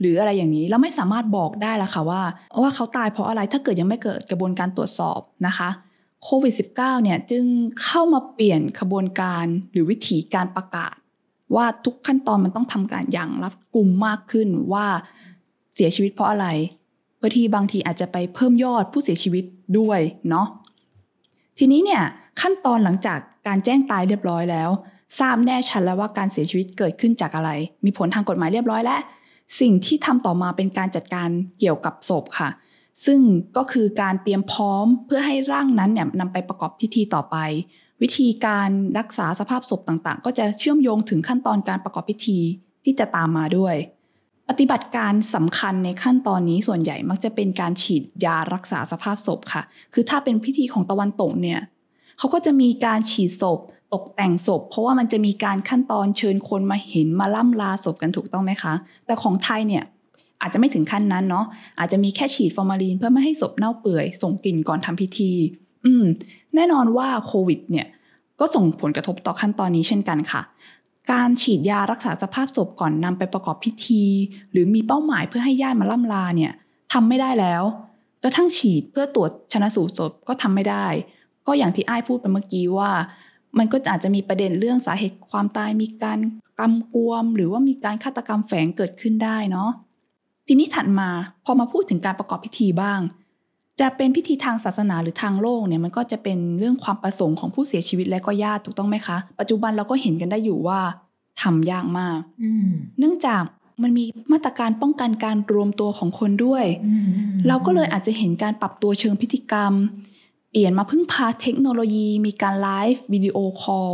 [0.00, 2.22] หรืออะไรอย่างนี้เราไม่สามารถบอกได้ละค่ะว่า
[2.62, 5.68] ว่าเขาตายเพราะอะไรถ้าเกิดยังไม่เกิดกระบวนการตรวจสอบนะคะ
[6.22, 7.44] โควิด -19 เนี่ยจึง
[7.82, 10.94] เข้ามาเปลี่ยนขบวนการหรือวิธีการประกาศ
[11.54, 14.86] ว่าทุกขั้นตอนมันต้องทำการอย่างรัดกุมมากขึ้นว่า
[15.74, 16.46] เสียชีวิตเพราะอะไร
[17.20, 19.44] บางทีบางทีอาจจะไปเพิ่มยอดผู้เสียชีวิต
[19.78, 20.46] ด้วยเนาะ
[21.58, 22.02] ทีนี้เนี่ย
[22.40, 24.70] ขั้นตอนหลังจากการแจ้งตายเรียบร้อยแล้ว
[25.18, 27.50] ทราบแน่ชัดแล้วว่าการเสียชีวิตเกิดขึ้นจากอะไร
[27.84, 29.00] มีผลทางกฎหมายเรียบร้อยแล้ว
[29.60, 32.48] สิ่งที่ทำต่อมาเป็นการจัดการเกี่ยวกับศพค่ะ
[33.06, 33.20] ซึ่ง
[33.56, 37.36] ก็คือการเตรียมพร้อมเพื่อให้ร่างนั้นเนี่ยนำไปประกอบพิธีต่อไป
[38.02, 42.38] วิธีการรักษาสภาพศพต่างๆ ก็จะเชื่อมโยงถึงขั้นตอนการประกอบพิธี
[42.84, 43.74] ที่จะตามมาด้วย
[44.48, 49.62] ปฏิบัติการสำคัญในขั้นตอนนี้ส่วนใหญ่มักจะเป็นการฉีดยารักษาสภาพศพค่ะ
[49.94, 51.60] คือถ้าเป็นพิธีของตะวันตกเนี่ย
[52.18, 53.58] เขาก็จะมีการฉีดศพ
[53.94, 58.74] ตกแต่งศพ เพราะว่ามันจะมีการขั้นตอนเชิญคนมาเห็นมาล่ำลาศพกันถูกต้องไหมคะ
[59.06, 59.84] แต่ของไทยเนี่ย
[60.40, 61.46] อาจจะไม่ถึงขั้นนั้นเนาะ
[61.78, 65.32] อาจจะมีแค่ฉีดฟอร์มาลีนเพื่อไม่ให้ศพเน่าเปื่อย ส่งกลิ่นก่อนทำพิธี
[65.84, 66.04] อืม
[66.54, 67.86] แน่นอนว่าโควิด เนี่ย
[68.40, 70.42] ก็ส่งผลกระทบต่อขั้นตอนนี้เช่นกันค่ะ
[71.12, 74.04] การฉีดยารักษาสภาพศพก่อนนำไปประกอบพิธี
[74.50, 76.52] หรือมีเป้าหมายเพื่อให้ญาติมาล่ำลาเนี่ย
[76.92, 77.62] ทำไม่ได้แล้ว
[78.22, 80.86] กระทั่งฉีดเพื่อตรวจชนะสูตรศพก็ทำไม่ได้
[81.46, 82.90] ก็อย่างที่ไอ้พูดไปเมื่อกี้ว่า
[83.58, 86.18] มันก็อาจจะมีประเด็นเรื่องสาเหตุความตายมีการ
[86.58, 89.70] กำกวม หรือว่ามีการฆาตกรรมแฝงเกิดขึ้นได้เนาะ
[90.48, 91.08] ทีนี้ถัดมา
[91.44, 93.00] พอมาพูดถึงการประกอบพิธีบ้าง
[93.80, 100.80] จะเป็นพิธีทางศาสนาหรือทางโลกเนี่ยมันก็จะเป็นเรื่องความประสงค์ของผู้เสียชีวิตและก็ญาติถูกต้องไหมคะ ปัจจุบันเราก็เห็นกันได้อยู่ว่า
[101.42, 102.18] ทำยากมาก
[102.98, 103.42] เนื่องจาก
[103.82, 106.64] มันมีมาตรการป้องกันการรวมตัวของคนด้วย
[107.48, 109.72] เราก็เลยอาจจะเห็นการปรับตัวเชิงพิธีกรรม
[110.50, 113.92] เปลี่ยนมาพึ่งพาเทคโนโลยี มีการไลฟ์วิดีโอคอล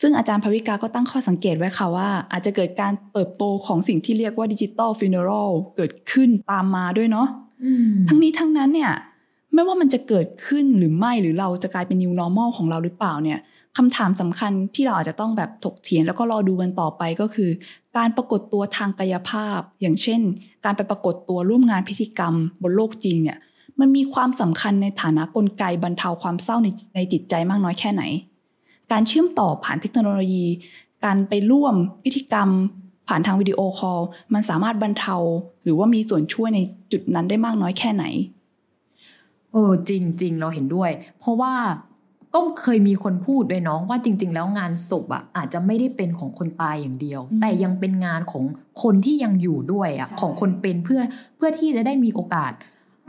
[0.00, 7.28] ซึ่งอาจารย์ภวิกาก็ตั้งข้อสังเกตไว้ค่ะว่า อาจจะเกิดการเติบโตของสิ่งที่เรียกว่า digital funeralเกิดขึ้นตามมาด้วยเนาะ
[8.08, 8.92] ทั้งนี้ทั้งนั้นเนี่ย
[9.54, 13.38] ไม่ว่ามันจะเกิดขึ้นหรือไม่หรือเราจะกลายเป็น new normal ของเราหรือเปล่าเนี่ย
[13.76, 17.50] คำถามสำคัญที่เราอาจจะต้องแบบถกเถียงแล้วก็รอดูกันต่อไปก็คือ
[17.96, 20.20] การปรากฏตัวทางกายภาพ อย่างเช่น
[20.64, 23.38] การไปปรากฏตัวร่วมงานพิธีกรรม บนโลกจริงเนี่ย
[23.80, 28.02] มันมีความสำคัญในฐานะกลไกบรรเทาความเศร้าในในจิตใจมากน้อยแค่ไหน
[28.92, 30.46] การเชื่อมต่อผ่านเทคโนโลยี
[31.04, 32.50] การไปร่วมพิธีกรรม
[33.08, 34.00] ผ่านทางวิดีโอคอล
[34.34, 35.16] มันสามารถบรรเทา
[35.62, 36.60] หรือว่ามีส่วนช่วยใน
[36.92, 38.04] จุดนั้นได้มากน้อยแค่ไหน
[39.52, 41.54] เออจริงจริงเราเห็นด้วย เพราะว่า
[42.34, 48.44] ก็เคยมีคนพูดด้วยเนาะว่าจริง ๆ แล้วงานศพอะอาจจะไม่ได้เป็นของคนตายอย่างเดียว แต่ยังเป็นงานของ
[48.82, 51.00] คนที่ยังอยู่ด้วยอะของคนเป็นเพื่อ
[51.36, 52.52] เพื่อที่จะได้มีโอกาส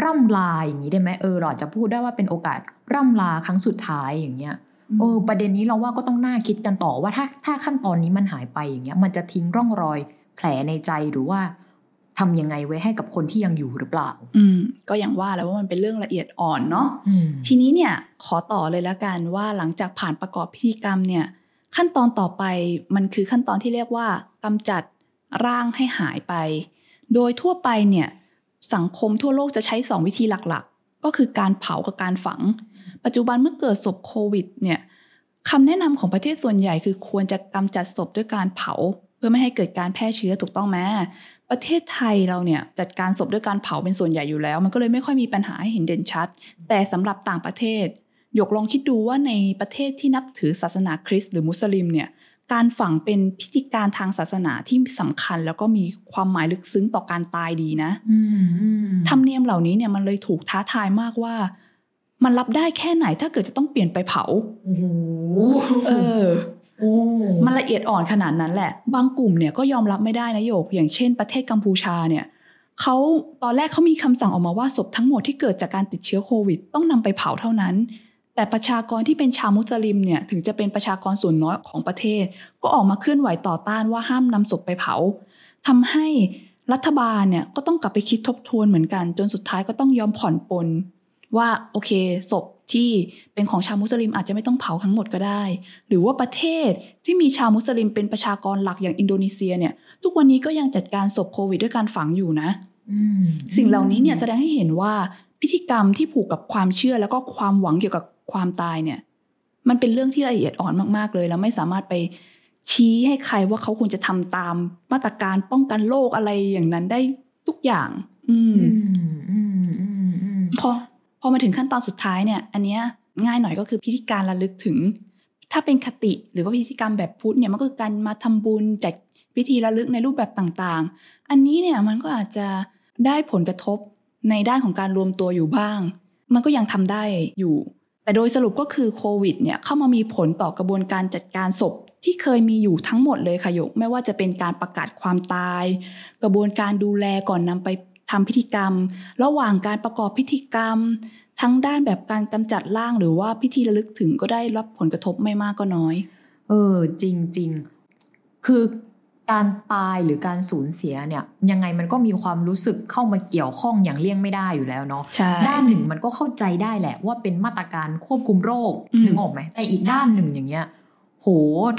[0.04, 2.60] ร่ำลาอย่างนี้ได้ไหมเออเราจะพูดได้ว่าเป็นโอกาส
[2.94, 4.56] ร่ำลาครั้งสุดท้ายอย่างเงี้ย
[5.00, 10.00] เออประเด็นนี้เราว่าก็ต้องน่าคิดกันต่อว่าถ้าถ้าขั้นตอนนี้มันหายไปอย่างเงี้ย มันจะทิ้งร่องรอย
[10.36, 11.39] แผลในใจหรือว่า
[12.19, 14.58] ทำยังไงไว้ให้กับคนที่ยังอยู่หรือเปล่า อืม
[14.89, 16.88] ก็อย่างว่าแล้วว่ามันเป็นเรื่องละเอียดอ่อนเนาะ
[17.47, 17.93] ทีนี้เนี่ย
[18.26, 21.26] ขอต่อเลยละกันว่าหลังจากผ่านประกอบพิธีกรรมเนี่ย
[21.76, 22.43] ขั้นตอนต่อไป
[22.95, 24.08] มันคือขั้นตอนที่เรียกว่า
[24.45, 24.84] กำจัด
[25.45, 26.34] ร่างให้หายไป
[27.13, 28.08] โดยทั่วไปเนี่ย
[28.73, 32.41] สังคมทั่วโลกจะใช้สองวิธีหลักๆ ก็คือการเผากับการฝัง
[33.06, 34.80] ปัจจุบันเมื่อเกิดศพโควิดเนี่ย
[35.50, 38.74] คำแนะนำของประเทศส่วนใหญ่คือควรจะกำจัดศพด้วยการเผา
[39.18, 40.78] เพื่อไม่ให้เกิดการแพร่เชื้อถูกต้องไหม
[41.50, 46.28] ประเทศไทยเราเนี่ยจัดการศพด้วยการเผาเป็นส่วนใหญ่อยู่แล้ว มันก็เลยไม่ค่อยมีปัญหาให้เห็นเด่นชัด
[46.68, 47.86] แต่สำหรับต่างประเทศ
[48.40, 52.10] ยกลองคิดดูว่าในประเทศที่นับถือศาสนาคริสต์หรือมุสลิมเนี่ย
[52.54, 55.84] การฝังเป็นพิธีการทางศาสนาที่สำคัญ แล้วก็มี
[56.14, 57.92] ความหมายลึกซึ้งต่อการตายดีนะ
[59.10, 61.36] ธรรมเนียมเหล่านี้เนี่ยมันเลยถูกท้าทายมากว่า
[62.24, 64.24] มันรับได้แค่ไหนถ้าเกิดจะต้องเปลี่ยนไปเผา
[64.64, 64.84] โอ้โห
[65.88, 66.24] เออ
[67.46, 72.26] มันละเอียดอ่อนขนาดนั้นแหละ บางกลุ่มเนี่ยก็ยอมรับไม่ได้นะโยก อย่างเช่นประเทศกัมพูชาเนี่ย
[72.82, 72.96] เขา
[73.44, 77.76] ตอนแรกเขามีคำสั่งออกมาว่าศพทั้งหมดที่เกิดจากการติดเชื้อโควิด ต้องนำไปเผาเท่านั้น
[78.36, 82.24] แต่ประชากรที่เป็นชาวมุสลิมเนี่ยถึงจะเป็นประชากรส่วนน้อยของประเทศ
[82.64, 84.96] ก็ออกมาเคลื่อนไหวต่อต้านว่าห้ามนำศพไปเผา
[85.68, 86.08] ทำให้
[86.74, 90.68] รัฐบาลเนี่ยก็ต้องกลับไปคิดทบทวนเหมือนกัน จนสุดท้ายก็ต้องยอมผ่อนปลน
[91.36, 91.92] ว่าโอเค
[92.32, 92.90] ศพที่
[93.34, 95.44] เป็นของชาวมุสลิมอาจจะไม่ต้องเผาทั้งหมดก็ได้
[95.88, 96.70] หรือว่าประเทศ
[97.06, 102.50] ที่มีชาวมุสลิมเป็นประชากรหลักอย่างอินโดนีเซียเนี่ย ทุกวันนี้ก็ยังจัดการศพโควิดด้วยการฝังอยู่นะ
[103.58, 104.94] สิ่งเหล่านี้เนี่ยแสดงให้เห็นว่า
[105.42, 109.00] พิธีกรรมที่ผูกกับความเชื่อแล้วก็ความหวังเกี่ยวกับความตายเนี่ย
[109.70, 111.94] มันเป็นเรื่องที่ละเอียดอ่อนมากๆเลยแล้วไม่สามารถไป
[112.72, 114.56] ชี้ให้ใครว่าเขาควรจะทำตาม
[114.92, 117.00] มาตรการป้องกันโรคอะไรอย่างนั้นได้
[117.48, 117.90] ทุกอย่าง
[118.30, 118.58] อืม
[120.60, 120.70] พอ
[121.22, 122.82] พอมาถึงขั้นตอนสุดท้ายเนี่ย อันเนี้ย
[123.26, 124.78] ง่ายหน่อยก็คือพิธีการระลึกถึง
[125.52, 128.94] ถ้าเป็นคติหรือว่าพิธีกรรมแบบพุทธเนี่ยมันก็คือการมาทำบุญจัด
[129.36, 132.48] พิธีระลึกในรูปแบบต่างๆ อันนี้เนี่ยมันก็อาจจะ
[133.06, 133.78] ได้ผลกระทบ
[134.30, 135.80] ในด้านของการรวมตัวอยู่บ้าง
[136.34, 137.04] มันก็ยังทำได้
[137.40, 137.56] อยู่
[138.04, 145.66] แต่โดยสรุปก็คือโควิดเนี่ยเข้ามามีผลต่อกระบวนการจัดการศพที่เคยมีอยู่ทั้งหมดเลยค่ะยก ไม่ว่าจะเป็นการประกาศความตาย
[146.24, 147.68] กระบวนการดูแลก่อนนำไป
[148.12, 148.74] ทำพิธีกรรม
[149.24, 150.78] ระหว่างการประกอบพิธีกรรม
[151.41, 155.96] ทั้งด้านแบบการกำจัดร่างหรือว่าพิธีระลึกถึงก็ได้รับผลกระทบไม่มากก็น้อย
[156.50, 157.50] เออ จริงจริง
[158.46, 158.63] คือ
[159.32, 165.04] การตายหรือการสูญเสียเนี่ย ยังไงมันก็มีความรู้สึกเข้ามาเกี่ยวข้องอย่างเลี่ยงไม่ได้อยู่แล้วเนาะ
[165.48, 168.74] ด้านหนึ่งมันก็เข้าใจได้แหละ ว่าเป็นมาตรการควบคุมโรค
[169.06, 170.65] นึกออกไหมแต่อีกด้านหนึ่งอย่างเงี้ย
[171.22, 171.28] โห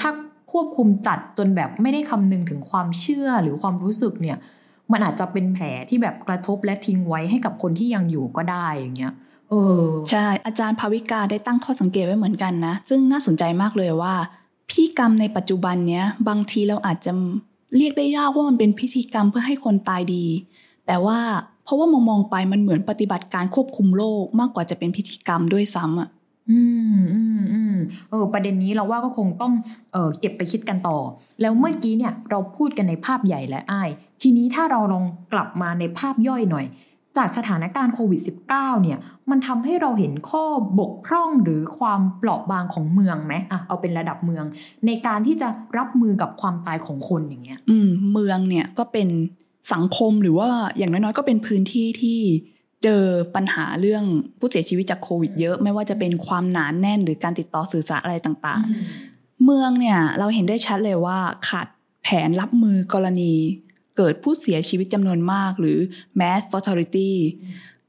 [0.01, 0.11] ถ้า
[0.53, 4.37] ควบคุมจัดจนแบบไม่ได้คำนึงถึงความเชื่อหรือความรู้สึกเนี่ย
[4.93, 9.13] มันอาจจะเป็นแผลที่แบบกระทบและทิ้งไว้ให้กับคนที่ยังอยู่ก็ได้อย่างเงี้ย
[9.51, 14.15] เออใช่อาจารย์ภาวิกาได้ตั้งข้อสังเกตไว้เหมือนกันนะ ซึ่งน่าสนใจมากเลยว่า
[14.69, 17.13] พิธีกรรมในปัจจุบันเนี้ยบางทีเราอาจจะ
[17.77, 20.27] เรียกได้ยากว่ามันเป็นพิธีกรรมเพื่อให้คนตายดี
[20.87, 21.19] แต่ว่า
[21.65, 26.09] เพราะว่ามองมองไปมันเหมือนปฏิบัติการควบคุมโรคมากกว่าจะเป็นพิธีกรรมด้วยซ้ำอะ
[26.51, 26.61] อื
[26.97, 27.77] มอืมอืม
[28.11, 29.53] เออประเด็นนี้เราว่าก็คงต้อง
[29.93, 30.99] เออเก็บไปคิดกันต่อ
[31.41, 33.91] แล้วเมื่อกี้เนี่ยเราพูดกันในภาพใหญ่และอ้าย
[34.23, 36.67] ทีนี้ถ้าเราลองกลับมาในภาพย่อยหน่อย
[37.17, 38.21] จากสถานการณ์โควิด
[38.53, 38.99] -19 เนี่ย
[39.31, 40.45] มันทำให้เราเห็นข้อ
[40.79, 44.45] บกพร่องหรือความเปราะบางของเมืองไหมอะเอาเป็นระดับเมือง
[44.87, 49.09] ในการที่จะรับมือกับความตายของคนอย่างเงี้ย อืม เมืองเนี่ยก็เป็น
[49.73, 52.21] สังคมหรือว่าอย่างน้อยๆก็เป็นพื้นที่ที่
[52.85, 53.03] เจอ
[53.35, 54.05] ปัญหาเรื่อง
[54.39, 61.67] ผู้เสียชีวิตจากโควิดเยอะ ไม่ว่าจะเป็นความหนานแน่นหรือการติดต่อสื่อสารอะไรต่างๆ เมืองเนี่ยเราเห็นได้ชัดเลยว่าขาด
[62.03, 63.33] แผนรับมือกรณี
[63.97, 65.79] เกิดผู้เสียชีวิตจำนวนมากหรือ
[66.21, 67.11] mass fatality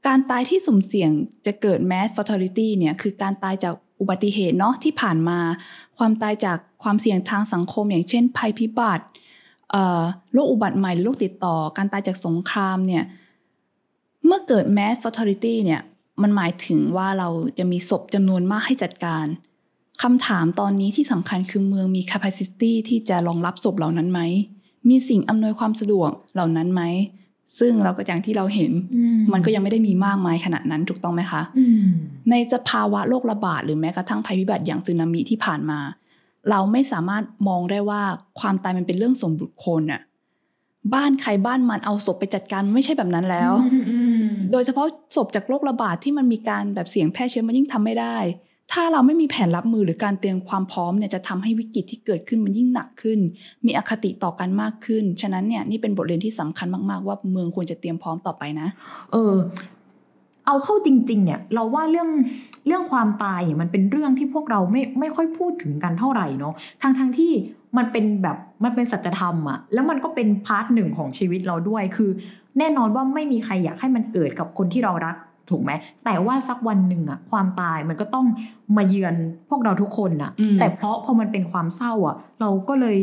[0.06, 1.10] การตายที่สุ่มเสี่ยง
[1.46, 5.38] จะเกิด mass fatality เนี่ยคือการตายจากอุบัติเหตุเนาะที่ผ่านมา
[5.98, 9.04] ความตายจากความเสี่ยงทางสังคม อย่างเช่น ภัยพิบัติ
[10.32, 13.04] โรคอุบัติใหม่หรือโรคติดต่อ การตายจากสงครามเนี่ย
[14.26, 15.80] เมื่อเกิด mass fatality เนี่ย
[16.22, 17.28] มันหมายถึงว่าเรา
[17.58, 19.26] จะมีศพจำนวนมากให้จัดการ
[20.02, 24.20] คำถามตอนนี้ที่สำคัญคือเมืองมี capacity ที่จะรองรับศพเหล่านั้นไหม
[24.88, 26.82] มีสิ่งอำนวยความสะดวกเหล่านั้นไหม
[27.58, 28.72] ซึ่งเราก็อย่างที่เราเห็น
[29.32, 31.42] มันก็ยังไม่ได้มีมากมายขนาดนั้นถูกต้องไหมคะ
[32.30, 35.80] ในสภาวะโรคระบาดหรือแม้กระทั่งภัยพิบัติอย่างสึนามิที่ผ่านมา
[36.50, 38.02] เราไม่สามารถมองได้ว่า
[38.40, 40.00] ความตายมันเป็นเรื่องส่วนบุคคลอะ
[40.94, 43.52] บ้านใครบ้านมันเอาศพไปจัดการไม่ใช่แบบนั้นแล้ว
[44.52, 48.18] โดยเฉพาะศพจากโรคระบาดที่มันมีการแบบเสี่ยงแพร่เชื้อมันยิ่งทำไม่ได้
[48.72, 53.18] ถ้าเราไม่มีแผนรับมือหรือการเตรียมความพร้อมเนี่ยจะทำให้วิกฤตที่เกิดขึ้นมันยิ่งหนักขึ้น
[53.66, 58.68] มีอคติต่อกันมากขึ้น ฉะนั้นเนี่ยนี่เป็นบทเรียนที่สำคัญมากๆ ว่าเมืองควรจะเตรียมพร้อมต่อไปนะ
[59.12, 59.34] เออ
[60.46, 62.08] เอาเข้าจริง ๆ เนี่ย เราว่าเรื่อง
[62.66, 67.32] เรื่องความตายเนี่ยมันเป็นเรื่องที่พวกเราไม่ไม่ค่อยพูดถึงกันเท่าไหร่เนาะทั้งทั้งที่
[67.76, 72.10] มันเป็นแบบมันเป็นสัจธรรมอะแล้วมันก็เป็นพาร์ทหนึ่งของชีวิตเราด้วย คือ
[72.58, 75.16] แน่นอนว่าไม่มีใครอยากให้มันเกิดกับคนที่เรารัก
[75.50, 75.72] ถูกไหม
[76.04, 78.26] แต่ว่าสักวันหนึ่งอะความตายมันก็ต้อง
[78.76, 79.14] มาเยือน
[79.48, 82.98] พวกเราทุกคนอะแต่เพราะพอมันเป็นความเศร้าอะเราก็เลย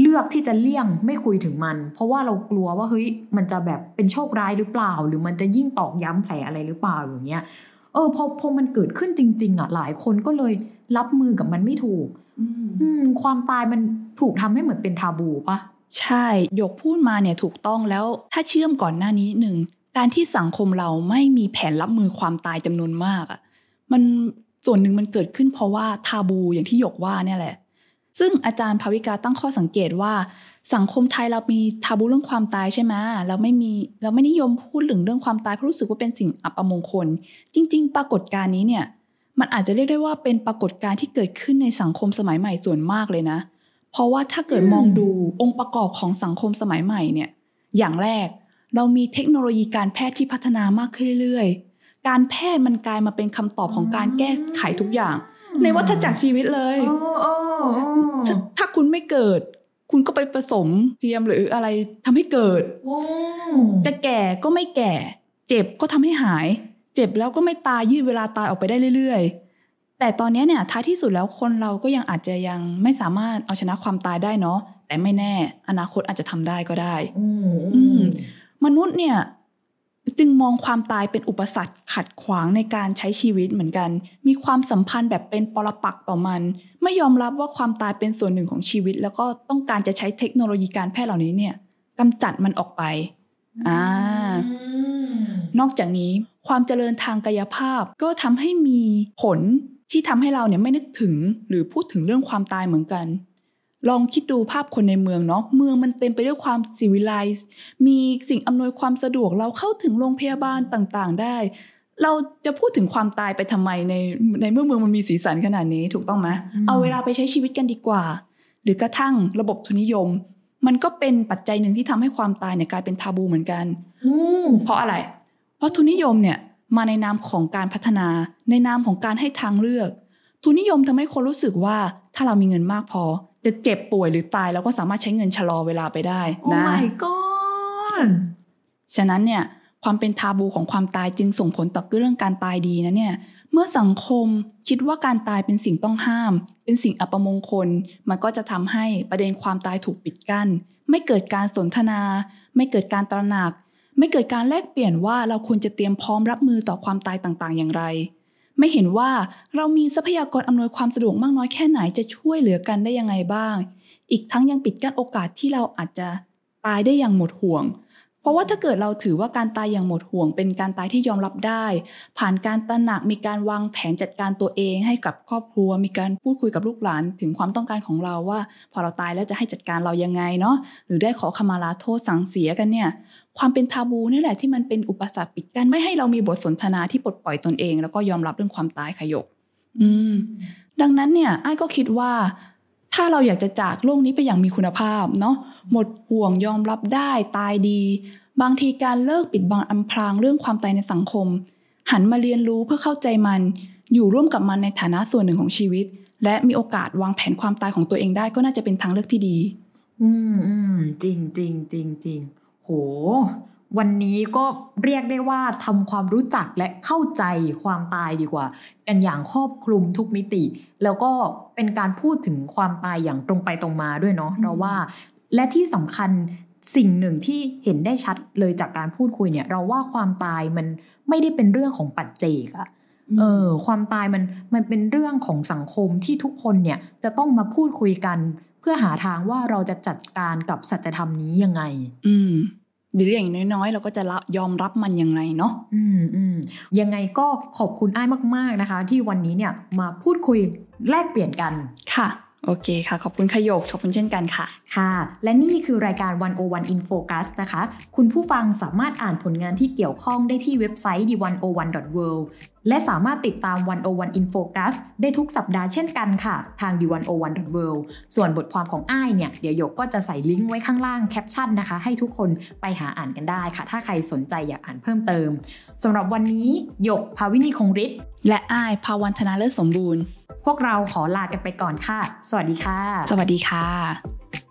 [0.00, 7.42] เลือกที่จะเลี่ยงไม่คุยถึงมัน เพราะว่าเรากลัวว่าเฮ้ยมันจะแบบเป็นโชคร้ายหรือเปล่า หรือมันจะยิ่งตอกย้ำแผลอะไรหรือเปล่าอย่างเงี้ย
[7.92, 10.52] เออพอพอมันเกิดขึ้นจริง ๆอะหลายคนก็เลย
[10.96, 12.06] รับมือกับมันไม่ถูก
[12.40, 13.80] อืมความตายมัน
[14.20, 15.58] ถูกทำให้เหมือนเป็นทาบูปะ
[15.98, 16.26] ใช่
[16.60, 19.56] ยกพูดมาเนี่ยถูกต้องแล้วถ้าเชื่อมก่อนหน้านี้หนึ่ง
[19.96, 23.40] การที่สังคมเราไม่มีแผนรับมือความตายจำนวนมากอะ่ะ
[23.92, 24.02] มัน
[24.66, 27.54] ส่วนหนึ่งมันเกิดขึ้นเพราะว่าทาบูอย่างที่หยกว่าเนี่ยแหละ
[28.18, 30.12] ซึ่งอาจารย์ภาวิกาตั้งข้อสังเกตว่า
[30.74, 32.94] สังคมไทยเรามีทาบูเรื่องความตายใช่ไหม
[33.28, 33.72] เราไม่มี
[34.02, 37.06] เราไม่นิยมพูดถึงเรื่องความตายเพราะรู้สึกว่าเป็นสิ่งอัปมงคล
[37.54, 38.84] จริง ๆ ปรากฏการณ์นี้เนี่ย
[39.40, 43.38] มันอาจจะเรียกได้ว่าเป็นปรากฏการณ์ที่เกิดขึ้นในสังคมสมัยใหม่ส่วนมากเลยนะ
[43.92, 45.08] เพราะว่าถ้าเกิดมองดู
[45.40, 47.28] องค์ประกอบของสังคมสมัยใหม่เนี่ย
[47.78, 48.28] อย่างแรก
[48.74, 55.16] เรามีเทคโนโลยีการแพทย์ที่พัฒนามากขึ้นเรื่อยๆ การแพทย์มันกลายมาเป็นคำตอบของการแก้ไขทุกอย่าง
[55.62, 56.78] ในวัฏจักรชีวิตเลย
[58.28, 59.40] ถถ้าคุณไม่เกิด
[59.90, 60.68] คุณก็ไปผสม
[61.00, 61.68] เทียมหรืออะไร
[62.04, 62.62] ทำให้เกิด
[63.86, 64.92] จะแก่ก็ไม่แก่
[65.48, 66.46] เจ็บก็ทำให้หาย
[66.98, 69.22] เจ็บแล้วก็ไม่ตายยืดเวลาตายออกไปได้เรื่อย
[69.60, 75.34] ๆ แต่ตอนนี้เนี่ยท้ายที่สุดแล้วคนเราก็ยังอาจจะยังไม่สามารถเอาชนะความตายได้เนาะแต่ไม่แน่
[75.68, 77.26] อนาคตอาจจะทำได้ก็ได้ อื
[77.98, 78.00] ม
[78.64, 79.16] มนุษย์เนี่ย
[80.18, 83.90] จึงมองความตายเป็นอุปสรรคขัดขวางในการใช้ชีวิตเหมือนกัน
[84.26, 86.42] มีความสัมพันธ์แบบเป็นปรปักต่อมัน
[86.82, 91.54] ไม่ยอมรับว่าความตายเป็นส่วนหนึ่งของชีวิต แล้วก็ต้องการจะใช้เทคโนโลยีการแพทย์เหล่านี้เนี่ย
[91.98, 92.82] กำจัดมันออกไป
[93.68, 93.80] อ่า
[95.58, 96.10] นอกจากนี้
[96.48, 98.80] ความเจริญทางกายภาพก็ทำให้มี
[99.22, 99.38] ผล
[99.90, 101.14] ที่ทำให้เราเนี่ยไม่นึกถึง
[101.48, 103.06] หรือพูดถึงเรื่องความตายเหมือนกัน
[103.88, 107.44] ลองคิดดูภาพคนในเมืองเนาะเมืองมันเต็มไปด้วยความสิวิไลซ์
[107.86, 111.36] มีสิ่งอำนวยความสะดวกเราเข้าถึงโรงพยาบาลต่างๆ ได้
[112.02, 112.12] เรา
[112.44, 113.94] จะพูดถึงความตายไปทำไมใน
[114.40, 116.28] ในเมื่อเมืองมันมีสีสันขนาดนี้ถูกต้องไหม
[116.66, 118.04] เอาเวลาไปใช้ชีวิตกันดีกว่า
[118.62, 120.08] หรือกระทั่งระบบทุนนิยม
[120.66, 123.64] มันก็เป็นปัจจัยหนึ่งที่ทำให้ความตายเนี่ยกลายเป็นทาบูเหมือนกัน
[124.64, 124.94] เพราะอะไร
[125.58, 126.38] เพราะทุนนิยมเนี่ย
[126.76, 128.08] มาในนามของการพัฒนา
[128.50, 129.90] ในนามของการให้ทางเลือก
[130.42, 131.76] ทุนนิยมทำให้คนรู้สึกว่า
[132.14, 133.04] ถ้าเรามีเงินมากพอ
[133.44, 138.08] จะเจ็บป่วยหรือตายเราก็สามารถใช้เงินชะลอเวลาไปได้นะ Oh my god
[138.96, 139.42] ฉะนั้นเนี่ย
[139.84, 143.14] ความเป็นทาบูของความตายจึงส่งผลต่อเรื่องการตายดีนะเนี่ย
[143.52, 144.26] เมื่อสังคม
[144.68, 146.32] คิดว่าการตายเป็นสิ่งต้องห้าม
[146.64, 147.68] เป็นสิ่งอัปมงคล
[148.08, 150.48] มันก็จะทำให้ประเด็นความตายถูกปิดกัน้น
[150.90, 152.00] ไม่เกิดการสนทนา
[152.56, 153.52] ไม่เกิดการตระหนัก
[153.98, 157.82] ไม่เกิดการแลกเปลี่ยนว่าเราควรจะเตรียมพร้อมรับมือต่อความตายต่างๆ อย่างไร
[158.58, 159.10] ไม่เห็นว่า
[159.56, 163.56] เรามีทรัพยากรอำนวยความสะดวกมากน้อยแค่ไหนจะช่วยเหลือกันได้ยังไงบ้าง
[164.10, 166.08] อีกทั้งยังปิดกั้นโอกาสที่เราอาจจะ
[166.66, 167.64] ตายได้อย่างหมดห่วง
[168.28, 171.64] ราะว่าถ้าเกิดเราถือว่าการตายอย่างหมดห่วง เป็นการตายที่ยอมรับได้
[172.18, 178.40] ผ่านการตระหนักมีการวางแผนจัดการตัวเองให้กับครอบครัว มีการพูดคุยกับลูกหลาน ถึงความต้องการของเราว่า
[178.72, 182.88] พอเราตายแล้วจะให้จัดการเรายังไงเนาะหรือได้ขอขมาลาโทษสังเสียกันเนี่ย
[183.38, 189.26] ความเป็นทาบูนี่แหละที่มันเป็นอุปสรรคปิดกั้นไม่ให้เรามีบทสนทนาที่ปลดปล่อยตนเอง แล้วก็ยอมรับเรื่องความตายขยก
[189.80, 190.12] อืม
[190.80, 192.12] ดังนั้นเนี่ยไอ้ก็คิดว่า
[192.98, 195.36] ถ้าเราอยากจะจากโลกนี้ไปอย่างมีคุณภาพเนาะ
[195.72, 197.80] หมดห่วงยอมรับได้ตายดี
[198.42, 201.26] บางทีการเลิกปิดบังอำพรางเรื่องความตายในสังคม
[201.90, 203.40] หันมาเรียนรู้เพื่อเข้าใจมัน
[203.94, 205.86] อยู่ร่วมกับมันในฐานะส่วนหนึ่งของชีวิต
[206.24, 209.36] และมีโอกาสวางแผนความตายของตัวเองได้ก็น่าจะเป็นทางเลือกที่ดี
[210.02, 212.20] อืมอืมจริงจริงจริงจริง
[212.64, 212.70] โห
[213.78, 214.44] วันนี้ก็
[214.84, 217.22] เรียกได้ว่าทำความรู้จักและเข้าใจ
[217.62, 218.46] ความตายดีกว่า
[218.86, 220.44] กันอย่างครอบคลุมทุกมิติ
[220.82, 221.10] แล้วก็
[221.54, 224.74] เป็นการพูดถึงความตายอย่างตรงไปตรงมาด้วยเนาะเราว่า
[225.34, 226.10] และที่สำคัญ
[226.76, 230.66] สิ่งหนึ่งที่เห็นได้ชัดเลยจากการพูดคุยเนี่ย เราว่าความตายมัน
[231.08, 232.68] ไม่ได้เป็นเรื่องของปัจเจกอะ
[233.20, 234.22] เออความตายมัน
[234.54, 238.18] มันเป็นเรื่องของสังคมที่ทุกคนเนี่ยจะต้องมาพูดคุยกัน
[238.60, 241.62] เพื่อหาทางว่าเราจะจัดการกับสัจธรรมนี้ยังไง
[242.06, 242.32] อืม
[242.98, 244.02] หรืออย่างน้อยๆ เราก็จะ
[244.36, 246.36] ยอมรับมันยังไงเนาะอืมอืม
[246.80, 247.26] ยังไงก็
[247.58, 250.38] ขอบคุณอ้ายมาก ๆนะคะ ที่วันนี้เนี่ยมาพูดคุย
[250.90, 251.52] แลกเปลี่ยนกัน
[251.94, 252.08] ค่ะ
[252.50, 254.90] โอเคค่ะ ขอบคุณขยกขอบคุณเช่นกันค่ะ ค่ะ
[255.24, 257.62] และนี่คือรายการ 101 in focus นะคะ
[257.96, 262.22] คุณผู้ฟังสามารถอ่านผลงานที่เกี่ยวข้องได้ที่เว็บไซต์ d101.world
[262.68, 263.58] และสามารถติดตาม
[263.88, 267.80] 101 in focus ได้ทุกสัปดาห์เช่นกันค่ะ ทาง d101.world
[268.16, 272.30] ส่วนบทความของอ้ายเนี่ย เดี๋ยวหยกก็จะใส่ลิงก์ไว้ข้างล่างแคปชั่นนะคะ ให้ทุกคน
[272.60, 275.28] ไปหาอ่านกันได้ค่ะ ถ้าใครสนใจอยากอ่านเพิ่มเติม
[275.82, 276.48] สำหรับวันนี้
[276.84, 277.96] หยกภาวินีคงฤทธิ์
[278.28, 280.02] และอ้ายภาวันธนาเลิศสมบูรณ์
[280.48, 282.78] พวกเราขอลากันไปก่อนค่ะ สวัสดีค่ะ
[283.10, 284.47] สวัสดีค่ะ